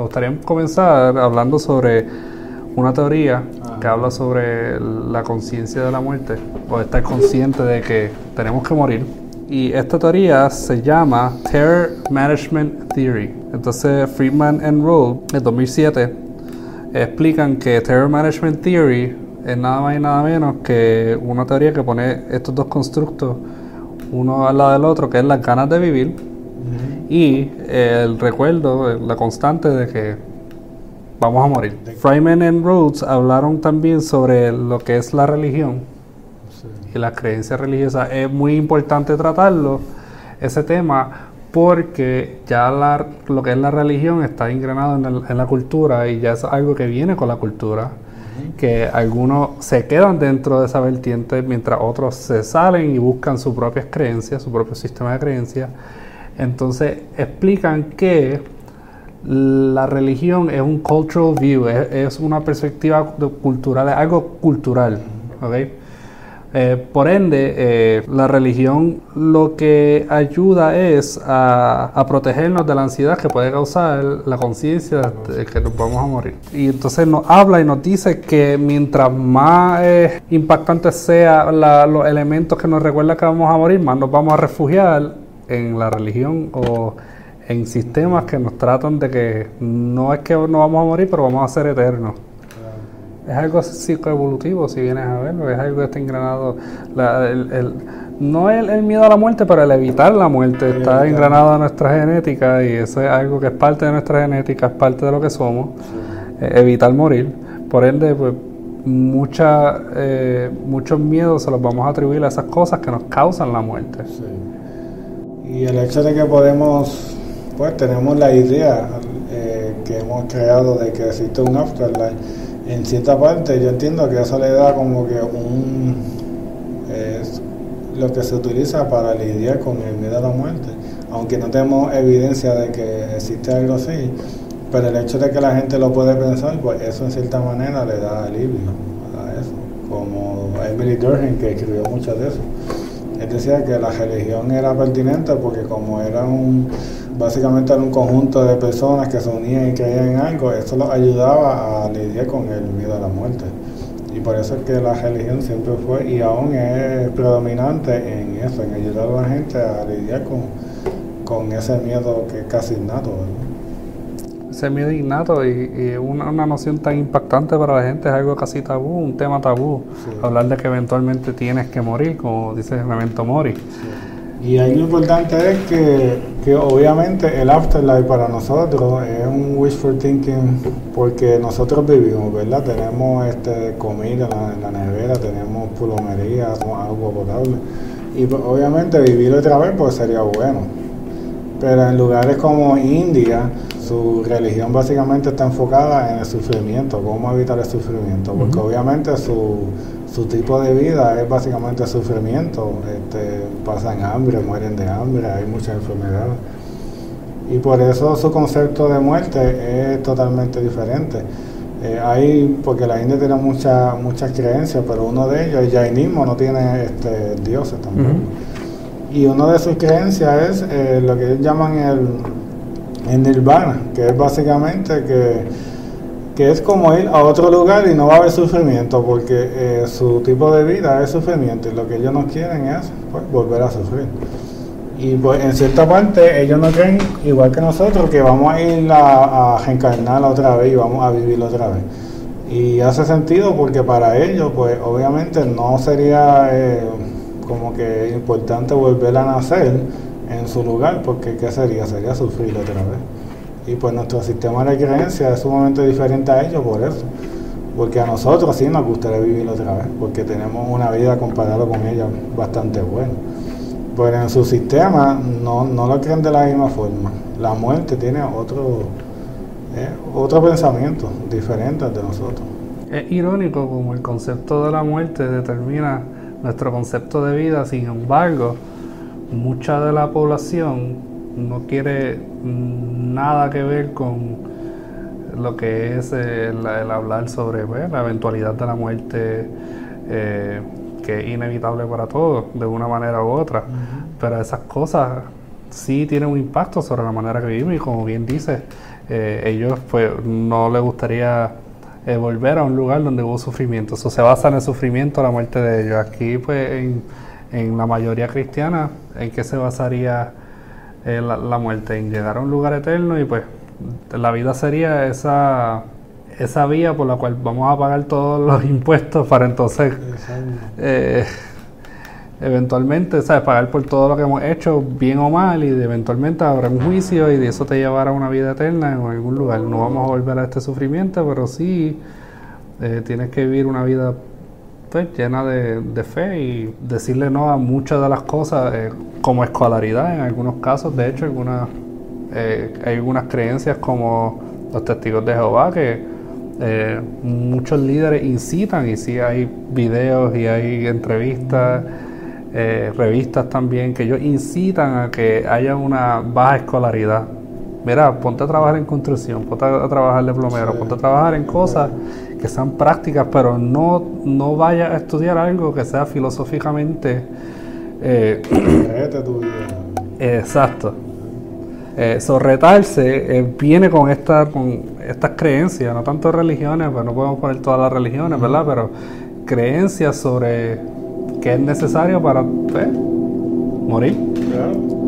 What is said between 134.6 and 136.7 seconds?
pero el hecho de que la gente lo puede pensar